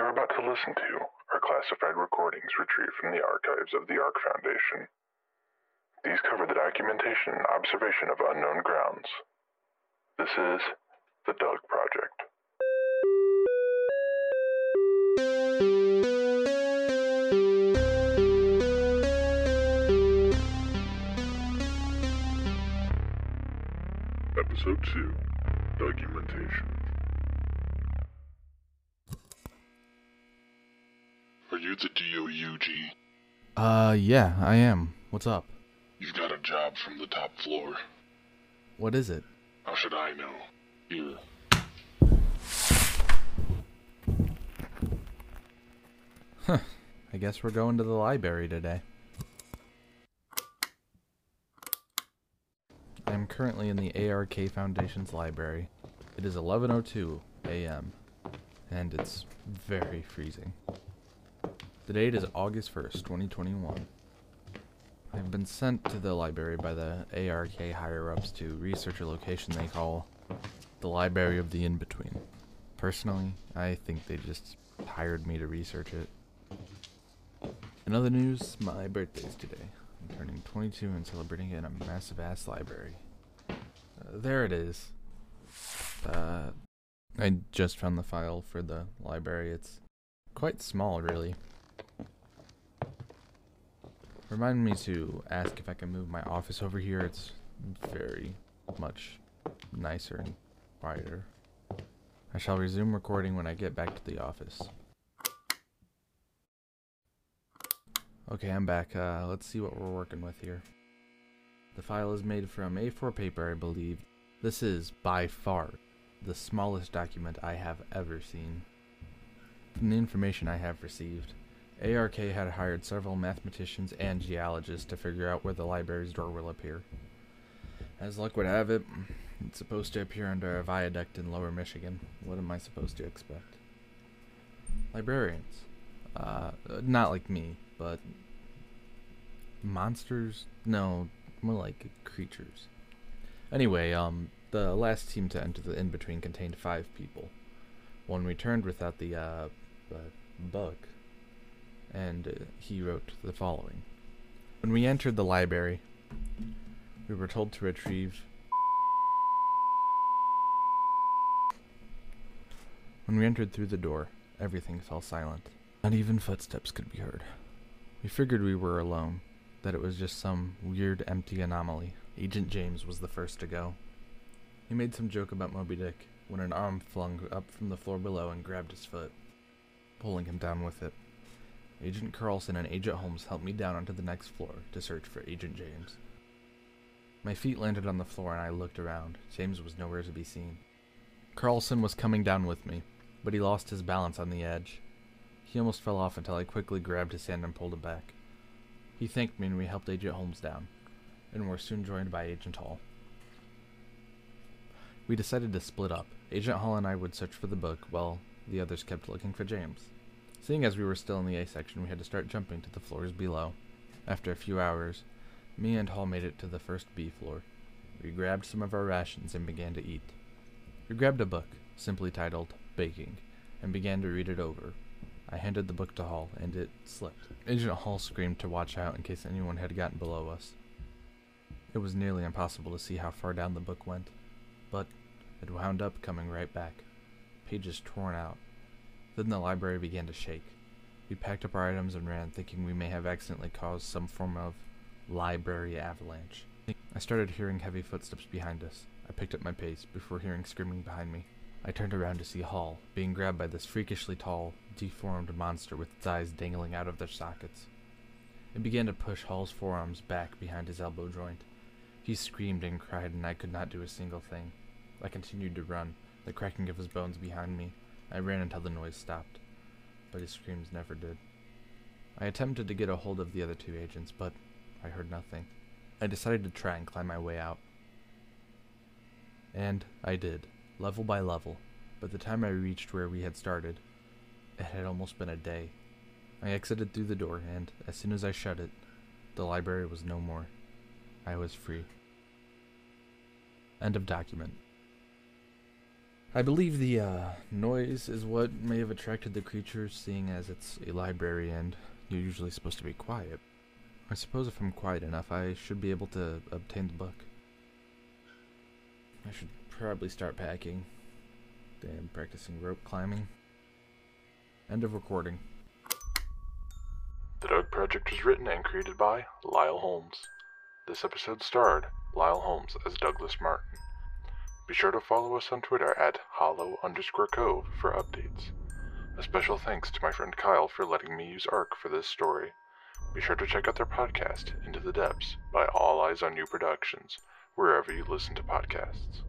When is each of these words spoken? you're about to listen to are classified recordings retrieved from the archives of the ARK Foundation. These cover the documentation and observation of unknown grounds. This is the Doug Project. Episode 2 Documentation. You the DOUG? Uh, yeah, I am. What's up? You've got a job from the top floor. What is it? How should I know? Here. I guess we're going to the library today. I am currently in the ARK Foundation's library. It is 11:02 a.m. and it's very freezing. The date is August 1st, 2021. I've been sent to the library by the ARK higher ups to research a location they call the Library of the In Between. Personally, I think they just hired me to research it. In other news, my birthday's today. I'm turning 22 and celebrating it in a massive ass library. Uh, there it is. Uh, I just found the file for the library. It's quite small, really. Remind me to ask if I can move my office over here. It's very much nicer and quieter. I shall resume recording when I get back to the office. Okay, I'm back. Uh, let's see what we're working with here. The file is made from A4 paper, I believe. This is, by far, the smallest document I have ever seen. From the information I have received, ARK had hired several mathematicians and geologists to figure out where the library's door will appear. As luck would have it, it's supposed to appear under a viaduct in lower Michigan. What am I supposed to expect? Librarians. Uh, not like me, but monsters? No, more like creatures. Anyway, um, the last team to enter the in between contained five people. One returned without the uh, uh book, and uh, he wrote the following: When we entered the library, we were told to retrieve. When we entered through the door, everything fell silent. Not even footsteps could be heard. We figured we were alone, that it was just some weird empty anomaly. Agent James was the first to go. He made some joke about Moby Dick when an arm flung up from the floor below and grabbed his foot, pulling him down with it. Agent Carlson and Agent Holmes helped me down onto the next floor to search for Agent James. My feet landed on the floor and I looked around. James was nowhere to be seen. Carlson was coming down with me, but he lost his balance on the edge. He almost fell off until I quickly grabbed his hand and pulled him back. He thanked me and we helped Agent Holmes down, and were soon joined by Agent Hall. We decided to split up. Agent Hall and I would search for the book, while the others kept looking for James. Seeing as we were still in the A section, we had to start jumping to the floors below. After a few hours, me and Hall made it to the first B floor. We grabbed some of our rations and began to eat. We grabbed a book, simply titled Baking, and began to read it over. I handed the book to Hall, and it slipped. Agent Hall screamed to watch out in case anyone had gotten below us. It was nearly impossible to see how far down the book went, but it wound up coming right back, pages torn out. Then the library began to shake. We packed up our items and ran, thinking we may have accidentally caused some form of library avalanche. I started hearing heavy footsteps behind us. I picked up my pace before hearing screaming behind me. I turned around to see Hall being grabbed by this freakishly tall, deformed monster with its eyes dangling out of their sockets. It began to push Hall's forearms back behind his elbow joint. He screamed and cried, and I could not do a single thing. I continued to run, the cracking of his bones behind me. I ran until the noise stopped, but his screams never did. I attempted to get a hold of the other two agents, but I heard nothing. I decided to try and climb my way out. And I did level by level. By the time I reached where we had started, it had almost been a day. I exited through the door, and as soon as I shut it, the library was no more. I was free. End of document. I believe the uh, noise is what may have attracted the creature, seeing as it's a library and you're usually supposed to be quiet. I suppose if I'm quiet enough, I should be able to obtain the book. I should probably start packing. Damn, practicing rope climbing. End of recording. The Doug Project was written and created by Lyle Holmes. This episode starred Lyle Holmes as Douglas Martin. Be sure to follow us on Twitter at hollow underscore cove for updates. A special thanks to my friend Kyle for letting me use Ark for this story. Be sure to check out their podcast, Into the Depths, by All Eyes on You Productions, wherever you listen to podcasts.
you're 0.00 0.08
about 0.08 0.32
to 0.32 0.40
listen 0.40 0.72
to 0.72 0.96
are 1.28 1.44
classified 1.44 1.92
recordings 1.92 2.48
retrieved 2.58 2.96
from 2.98 3.12
the 3.12 3.20
archives 3.20 3.68
of 3.76 3.86
the 3.86 4.00
ARK 4.00 4.16
Foundation. 4.24 4.88
These 6.02 6.24
cover 6.24 6.48
the 6.48 6.56
documentation 6.56 7.36
and 7.36 7.44
observation 7.52 8.08
of 8.08 8.16
unknown 8.32 8.64
grounds. 8.64 9.04
This 10.16 10.32
is 10.32 10.62
the 11.28 11.36
Doug 11.36 11.60
Project. 11.68 12.16
Episode 24.40 24.80
2 24.96 25.12
Documentation. 25.76 26.89
You 31.60 31.76
the 31.76 31.90
DOUG? 31.90 32.64
Uh, 33.56 33.94
yeah, 33.98 34.34
I 34.40 34.56
am. 34.56 34.94
What's 35.10 35.26
up? 35.26 35.44
You've 35.98 36.14
got 36.14 36.32
a 36.32 36.38
job 36.38 36.76
from 36.76 36.98
the 36.98 37.06
top 37.06 37.36
floor. 37.36 37.74
What 38.78 38.94
is 38.94 39.10
it? 39.10 39.22
How 39.64 39.74
should 39.74 39.92
I 39.92 40.12
know? 40.14 40.32
Here. 40.88 41.18
I 47.12 47.16
guess 47.18 47.42
we're 47.42 47.50
going 47.50 47.76
to 47.76 47.84
the 47.84 47.90
library 47.90 48.48
today. 48.48 48.80
I 53.06 53.12
am 53.12 53.26
currently 53.26 53.68
in 53.68 53.76
the 53.76 53.92
ARK 54.10 54.48
Foundation's 54.48 55.12
library. 55.12 55.68
It 56.16 56.24
is 56.24 56.36
11:02 56.36 57.20
a.m. 57.46 57.92
and 58.70 58.94
it's 58.94 59.26
very 59.66 60.02
freezing. 60.02 60.52
The 61.90 61.94
date 61.94 62.14
is 62.14 62.24
August 62.36 62.72
1st, 62.72 63.02
2021. 63.02 63.84
I've 65.12 65.30
been 65.32 65.44
sent 65.44 65.84
to 65.86 65.98
the 65.98 66.14
library 66.14 66.56
by 66.56 66.72
the 66.72 67.04
ARK 67.12 67.56
higher 67.56 68.12
ups 68.12 68.30
to 68.30 68.54
research 68.58 69.00
a 69.00 69.06
location 69.08 69.54
they 69.54 69.66
call 69.66 70.06
the 70.82 70.88
Library 70.88 71.36
of 71.38 71.50
the 71.50 71.64
In 71.64 71.78
Between. 71.78 72.16
Personally, 72.76 73.32
I 73.56 73.74
think 73.74 74.06
they 74.06 74.18
just 74.18 74.56
hired 74.86 75.26
me 75.26 75.36
to 75.38 75.48
research 75.48 75.88
it. 75.92 76.08
In 77.88 77.92
other 77.92 78.08
news, 78.08 78.56
my 78.60 78.86
birthday's 78.86 79.34
today. 79.34 79.56
I'm 80.10 80.16
turning 80.16 80.42
22 80.42 80.86
and 80.86 81.04
celebrating 81.04 81.50
it 81.50 81.58
in 81.58 81.64
a 81.64 81.84
massive 81.86 82.20
ass 82.20 82.46
library. 82.46 82.92
Uh, 83.48 83.54
there 84.14 84.44
it 84.44 84.52
is. 84.52 84.92
Uh, 86.06 86.50
I 87.18 87.34
just 87.50 87.78
found 87.78 87.98
the 87.98 88.04
file 88.04 88.44
for 88.48 88.62
the 88.62 88.84
library. 89.02 89.50
It's 89.50 89.80
quite 90.36 90.62
small, 90.62 91.02
really. 91.02 91.34
Remind 94.30 94.64
me 94.64 94.74
to 94.74 95.24
ask 95.28 95.58
if 95.58 95.68
I 95.68 95.74
can 95.74 95.90
move 95.90 96.08
my 96.08 96.22
office 96.22 96.62
over 96.62 96.78
here. 96.78 97.00
It's 97.00 97.32
very 97.92 98.32
much 98.78 99.18
nicer 99.76 100.22
and 100.24 100.34
quieter. 100.80 101.24
I 102.32 102.38
shall 102.38 102.56
resume 102.56 102.94
recording 102.94 103.34
when 103.34 103.48
I 103.48 103.54
get 103.54 103.74
back 103.74 103.92
to 103.92 104.04
the 104.04 104.22
office. 104.22 104.62
Okay, 108.30 108.48
I'm 108.50 108.66
back. 108.66 108.94
Uh, 108.94 109.26
let's 109.28 109.46
see 109.46 109.60
what 109.60 109.76
we're 109.76 109.90
working 109.90 110.20
with 110.20 110.40
here. 110.40 110.62
The 111.74 111.82
file 111.82 112.12
is 112.12 112.22
made 112.22 112.48
from 112.48 112.76
A4 112.76 113.12
paper, 113.12 113.50
I 113.50 113.54
believe. 113.54 113.98
This 114.42 114.62
is, 114.62 114.92
by 115.02 115.26
far, 115.26 115.70
the 116.24 116.36
smallest 116.36 116.92
document 116.92 117.38
I 117.42 117.54
have 117.54 117.78
ever 117.90 118.20
seen. 118.20 118.62
From 119.76 119.90
the 119.90 119.96
information 119.96 120.46
I 120.46 120.58
have 120.58 120.84
received, 120.84 121.34
ARK 121.82 122.16
had 122.16 122.50
hired 122.50 122.84
several 122.84 123.16
mathematicians 123.16 123.92
and 123.92 124.20
geologists 124.20 124.84
to 124.86 124.96
figure 124.96 125.28
out 125.28 125.44
where 125.44 125.54
the 125.54 125.64
library's 125.64 126.12
door 126.12 126.30
will 126.30 126.50
appear. 126.50 126.82
As 128.00 128.18
luck 128.18 128.36
would 128.36 128.46
have 128.46 128.70
it, 128.70 128.82
it's 129.46 129.58
supposed 129.58 129.92
to 129.94 130.02
appear 130.02 130.26
under 130.26 130.58
a 130.58 130.62
viaduct 130.62 131.18
in 131.18 131.30
lower 131.30 131.50
Michigan. 131.50 132.00
What 132.24 132.38
am 132.38 132.50
I 132.50 132.58
supposed 132.58 132.96
to 132.98 133.04
expect? 133.04 133.56
Librarians. 134.92 135.60
Uh, 136.16 136.52
not 136.82 137.10
like 137.10 137.30
me, 137.30 137.56
but 137.78 138.00
monsters? 139.62 140.44
No, 140.66 141.08
more 141.40 141.54
like 141.54 141.86
creatures. 142.04 142.66
Anyway, 143.52 143.92
um, 143.92 144.30
the 144.50 144.74
last 144.74 145.10
team 145.10 145.28
to 145.30 145.42
enter 145.42 145.62
the 145.62 145.78
in 145.78 145.88
between 145.88 146.20
contained 146.20 146.56
five 146.56 146.86
people. 146.96 147.30
One 148.06 148.24
returned 148.24 148.64
without 148.64 148.98
the 148.98 149.14
uh, 149.14 149.48
uh 149.92 149.98
book, 150.38 150.88
and 151.92 152.28
uh, 152.28 152.44
he 152.58 152.82
wrote 152.82 153.12
the 153.22 153.32
following: 153.32 153.82
When 154.62 154.72
we 154.72 154.86
entered 154.86 155.16
the 155.16 155.24
library, 155.24 155.80
we 157.08 157.14
were 157.14 157.26
told 157.26 157.52
to 157.52 157.64
retrieve. 157.64 158.22
When 163.06 163.18
we 163.18 163.26
entered 163.26 163.52
through 163.52 163.66
the 163.66 163.76
door, 163.76 164.08
everything 164.38 164.78
fell 164.78 165.00
silent. 165.00 165.48
Not 165.82 165.94
even 165.94 166.18
footsteps 166.18 166.70
could 166.70 166.92
be 166.92 166.98
heard. 166.98 167.24
We 168.02 168.08
figured 168.08 168.42
we 168.42 168.54
were 168.54 168.78
alone, 168.78 169.20
that 169.62 169.74
it 169.74 169.82
was 169.82 169.96
just 169.96 170.18
some 170.20 170.56
weird 170.62 171.02
empty 171.08 171.40
anomaly. 171.40 171.94
Agent 172.16 172.48
James 172.48 172.86
was 172.86 173.00
the 173.00 173.08
first 173.08 173.40
to 173.40 173.46
go. 173.46 173.74
He 174.68 174.74
made 174.74 174.94
some 174.94 175.08
joke 175.08 175.32
about 175.32 175.52
Moby 175.52 175.74
Dick 175.74 176.06
when 176.28 176.40
an 176.40 176.52
arm 176.52 176.78
flung 176.78 177.26
up 177.32 177.50
from 177.50 177.68
the 177.68 177.76
floor 177.76 177.98
below 177.98 178.30
and 178.30 178.44
grabbed 178.44 178.70
his 178.70 178.84
foot, 178.84 179.10
pulling 179.98 180.26
him 180.26 180.38
down 180.38 180.62
with 180.62 180.82
it. 180.82 180.92
Agent 181.82 182.12
Carlson 182.12 182.56
and 182.56 182.68
Agent 182.68 182.96
Holmes 182.96 183.24
helped 183.24 183.44
me 183.44 183.52
down 183.52 183.74
onto 183.74 183.92
the 183.92 184.02
next 184.02 184.28
floor 184.28 184.54
to 184.72 184.82
search 184.82 185.04
for 185.04 185.24
Agent 185.26 185.56
James. 185.56 185.96
My 187.22 187.34
feet 187.34 187.58
landed 187.58 187.86
on 187.86 187.98
the 187.98 188.04
floor 188.04 188.32
and 188.32 188.40
I 188.40 188.50
looked 188.50 188.78
around. 188.78 189.16
James 189.34 189.62
was 189.62 189.78
nowhere 189.78 190.02
to 190.02 190.10
be 190.10 190.24
seen. 190.24 190.58
Carlson 191.34 191.80
was 191.80 191.94
coming 191.94 192.22
down 192.22 192.44
with 192.44 192.66
me, 192.66 192.82
but 193.24 193.32
he 193.32 193.40
lost 193.40 193.70
his 193.70 193.82
balance 193.82 194.18
on 194.18 194.28
the 194.28 194.44
edge. 194.44 194.80
He 195.44 195.58
almost 195.58 195.80
fell 195.80 195.96
off 195.96 196.18
until 196.18 196.36
I 196.36 196.44
quickly 196.44 196.80
grabbed 196.80 197.12
his 197.12 197.26
hand 197.26 197.44
and 197.44 197.54
pulled 197.54 197.72
him 197.72 197.80
back. 197.80 198.14
He 198.98 199.06
thanked 199.06 199.40
me 199.40 199.46
and 199.46 199.56
we 199.56 199.66
helped 199.66 199.88
Agent 199.88 200.14
Holmes 200.14 200.40
down, 200.40 200.68
and 201.32 201.48
were 201.48 201.56
soon 201.56 201.84
joined 201.84 202.10
by 202.10 202.24
Agent 202.24 202.56
Hall. 202.56 202.78
We 205.08 205.16
decided 205.16 205.52
to 205.54 205.60
split 205.60 205.90
up. 205.90 206.06
Agent 206.30 206.58
Hall 206.58 206.76
and 206.76 206.86
I 206.86 206.94
would 206.94 207.14
search 207.14 207.32
for 207.32 207.46
the 207.46 207.56
book, 207.56 207.86
while 207.90 208.20
the 208.46 208.60
others 208.60 208.82
kept 208.82 209.08
looking 209.08 209.32
for 209.32 209.44
James. 209.44 209.86
Seeing 210.42 210.64
as 210.64 210.76
we 210.76 210.84
were 210.84 210.94
still 210.94 211.20
in 211.20 211.26
the 211.26 211.36
A 211.36 211.46
section, 211.46 211.82
we 211.82 211.88
had 211.88 211.98
to 211.98 212.04
start 212.04 212.28
jumping 212.28 212.62
to 212.62 212.70
the 212.70 212.80
floors 212.80 213.12
below. 213.12 213.52
After 214.08 214.32
a 214.32 214.36
few 214.36 214.58
hours, 214.58 215.04
me 215.58 215.76
and 215.76 215.90
Hall 215.90 216.06
made 216.06 216.24
it 216.24 216.38
to 216.38 216.46
the 216.46 216.58
first 216.58 216.86
B 216.94 217.10
floor. 217.10 217.42
We 218.02 218.10
grabbed 218.10 218.46
some 218.46 218.62
of 218.62 218.72
our 218.72 218.84
rations 218.84 219.34
and 219.34 219.46
began 219.46 219.74
to 219.74 219.86
eat. 219.86 220.02
We 220.88 220.96
grabbed 220.96 221.20
a 221.20 221.26
book, 221.26 221.46
simply 221.76 222.10
titled 222.10 222.54
Baking, 222.74 223.18
and 223.62 223.72
began 223.72 224.00
to 224.00 224.08
read 224.08 224.28
it 224.28 224.40
over. 224.40 224.72
I 225.28 225.36
handed 225.36 225.68
the 225.68 225.74
book 225.74 225.94
to 225.96 226.04
Hall, 226.04 226.30
and 226.40 226.56
it 226.56 226.70
slipped. 226.84 227.26
Agent 227.46 227.72
Hall 227.72 227.98
screamed 227.98 228.38
to 228.38 228.48
watch 228.48 228.78
out 228.78 228.96
in 228.96 229.02
case 229.02 229.26
anyone 229.26 229.58
had 229.58 229.76
gotten 229.76 229.98
below 229.98 230.28
us. 230.28 230.52
It 231.74 231.78
was 231.78 231.94
nearly 231.94 232.24
impossible 232.24 232.72
to 232.72 232.78
see 232.78 232.96
how 232.96 233.10
far 233.10 233.34
down 233.34 233.54
the 233.54 233.60
book 233.60 233.86
went, 233.86 234.08
but 234.72 234.86
it 235.42 235.50
wound 235.50 235.82
up 235.82 236.00
coming 236.02 236.28
right 236.28 236.52
back, 236.52 236.82
pages 237.46 237.80
torn 237.84 238.14
out. 238.14 238.38
Then 239.16 239.28
the 239.28 239.38
library 239.38 239.78
began 239.78 240.06
to 240.06 240.12
shake. 240.12 240.44
We 241.08 241.16
packed 241.16 241.44
up 241.44 241.54
our 241.54 241.68
items 241.68 241.94
and 241.94 242.08
ran, 242.08 242.30
thinking 242.30 242.64
we 242.64 242.72
may 242.72 242.88
have 242.88 243.06
accidentally 243.06 243.50
caused 243.50 243.86
some 243.86 244.06
form 244.06 244.36
of 244.36 244.54
library 245.08 245.78
avalanche. 245.78 246.44
I 246.94 246.98
started 247.00 247.30
hearing 247.30 247.58
heavy 247.58 247.82
footsteps 247.82 248.24
behind 248.24 248.62
us. 248.62 248.86
I 249.08 249.12
picked 249.12 249.34
up 249.34 249.42
my 249.42 249.52
pace 249.52 249.84
before 249.92 250.20
hearing 250.20 250.44
screaming 250.44 250.82
behind 250.82 251.12
me. 251.12 251.26
I 251.64 251.72
turned 251.72 251.92
around 251.92 252.18
to 252.18 252.24
see 252.24 252.42
Hall 252.42 252.78
being 252.94 253.12
grabbed 253.12 253.38
by 253.38 253.48
this 253.48 253.66
freakishly 253.66 254.14
tall, 254.14 254.54
deformed 254.76 255.36
monster 255.36 255.76
with 255.76 255.92
its 255.96 256.06
eyes 256.06 256.30
dangling 256.30 256.74
out 256.74 256.86
of 256.86 256.98
their 256.98 257.08
sockets. 257.08 257.66
It 258.54 258.62
began 258.62 258.86
to 258.86 258.92
push 258.92 259.24
Hall's 259.24 259.50
forearms 259.50 260.00
back 260.00 260.38
behind 260.40 260.68
his 260.68 260.80
elbow 260.80 261.08
joint. 261.08 261.42
He 262.02 262.14
screamed 262.14 262.64
and 262.64 262.80
cried, 262.80 263.12
and 263.12 263.26
I 263.26 263.34
could 263.34 263.52
not 263.52 263.68
do 263.68 263.82
a 263.82 263.88
single 263.88 264.20
thing. 264.20 264.52
I 265.02 265.08
continued 265.08 265.54
to 265.56 265.64
run, 265.64 265.94
the 266.24 266.32
cracking 266.32 266.68
of 266.68 266.76
his 266.76 266.88
bones 266.88 267.16
behind 267.16 267.56
me. 267.58 267.72
I 268.12 268.18
ran 268.18 268.40
until 268.40 268.60
the 268.60 268.70
noise 268.70 268.96
stopped, 268.96 269.38
but 270.12 270.20
his 270.20 270.30
screams 270.30 270.68
never 270.72 270.94
did. 270.94 271.16
I 272.18 272.26
attempted 272.26 272.68
to 272.68 272.74
get 272.74 272.88
a 272.88 272.96
hold 272.96 273.20
of 273.20 273.32
the 273.32 273.42
other 273.42 273.54
two 273.54 273.76
agents, 273.76 274.12
but 274.12 274.32
I 274.84 274.88
heard 274.88 275.10
nothing. 275.10 275.46
I 276.00 276.06
decided 276.06 276.44
to 276.44 276.50
try 276.50 276.76
and 276.76 276.86
climb 276.86 277.06
my 277.06 277.18
way 277.18 277.38
out. 277.38 277.58
And 279.54 279.84
I 280.04 280.16
did 280.16 280.46
level 280.78 281.04
by 281.04 281.20
level. 281.20 281.58
By 282.00 282.08
the 282.08 282.18
time 282.18 282.44
I 282.44 282.48
reached 282.48 282.92
where 282.92 283.08
we 283.08 283.22
had 283.22 283.36
started, 283.36 283.80
it 284.58 284.64
had 284.66 284.86
almost 284.86 285.18
been 285.18 285.28
a 285.28 285.36
day. 285.36 285.70
I 286.42 286.50
exited 286.50 286.92
through 286.92 287.04
the 287.04 287.14
door, 287.14 287.42
and 287.54 287.70
as 287.86 287.96
soon 287.96 288.12
as 288.12 288.24
I 288.24 288.32
shut 288.32 288.58
it, 288.58 288.70
the 289.34 289.44
library 289.44 289.86
was 289.86 290.04
no 290.04 290.20
more. 290.20 290.46
I 291.26 291.36
was 291.36 291.54
free. 291.54 291.84
End 293.80 293.96
of 293.96 294.06
document. 294.06 294.54
I 296.32 296.42
believe 296.42 296.78
the 296.78 297.00
uh, 297.00 297.24
noise 297.50 298.08
is 298.08 298.24
what 298.24 298.52
may 298.52 298.78
have 298.78 298.92
attracted 298.92 299.34
the 299.34 299.40
creature, 299.40 299.88
seeing 299.88 300.30
as 300.30 300.48
it's 300.48 300.78
a 300.86 300.92
library 300.92 301.50
and 301.50 301.74
you're 302.08 302.20
usually 302.20 302.52
supposed 302.52 302.78
to 302.78 302.84
be 302.84 302.92
quiet. 302.92 303.40
I 304.12 304.14
suppose 304.14 304.46
if 304.46 304.60
I'm 304.60 304.70
quiet 304.70 305.02
enough, 305.02 305.32
I 305.32 305.54
should 305.54 305.80
be 305.80 305.90
able 305.90 306.06
to 306.08 306.40
obtain 306.52 306.86
the 306.86 306.92
book. 306.92 307.24
I 309.28 309.32
should 309.32 309.48
probably 309.70 310.08
start 310.08 310.36
packing. 310.36 310.84
Damn, 311.80 312.08
practicing 312.12 312.60
rope 312.60 312.78
climbing. 312.84 313.26
End 314.70 314.84
of 314.84 314.94
recording. 314.94 315.36
The 317.40 317.48
Doug 317.48 317.72
Project 317.72 318.08
was 318.08 318.24
written 318.24 318.46
and 318.46 318.62
created 318.62 318.96
by 318.96 319.26
Lyle 319.42 319.78
Holmes. 319.78 320.14
This 320.86 321.04
episode 321.04 321.42
starred 321.42 321.86
Lyle 322.14 322.38
Holmes 322.38 322.76
as 322.86 322.94
Douglas 322.94 323.36
Martin. 323.40 323.66
Be 324.70 324.76
sure 324.76 324.92
to 324.92 325.00
follow 325.00 325.36
us 325.36 325.50
on 325.50 325.62
Twitter 325.62 325.98
at 325.98 326.20
hollow 326.30 326.78
underscore 326.84 327.26
cove 327.26 327.66
for 327.80 327.90
updates. 327.90 328.52
A 329.18 329.22
special 329.24 329.58
thanks 329.58 329.90
to 329.90 329.98
my 330.00 330.12
friend 330.12 330.36
Kyle 330.36 330.68
for 330.68 330.86
letting 330.86 331.16
me 331.16 331.28
use 331.28 331.44
Ark 331.50 331.74
for 331.74 331.88
this 331.88 332.06
story. 332.06 332.52
Be 333.12 333.20
sure 333.20 333.34
to 333.34 333.48
check 333.48 333.66
out 333.66 333.74
their 333.74 333.84
podcast, 333.84 334.52
Into 334.64 334.78
the 334.78 334.92
Depths, 334.92 335.36
by 335.52 335.64
All 335.74 336.00
Eyes 336.00 336.22
on 336.22 336.36
You 336.36 336.46
Productions, 336.46 337.18
wherever 337.56 337.92
you 337.92 338.04
listen 338.08 338.36
to 338.36 338.44
podcasts. 338.44 339.22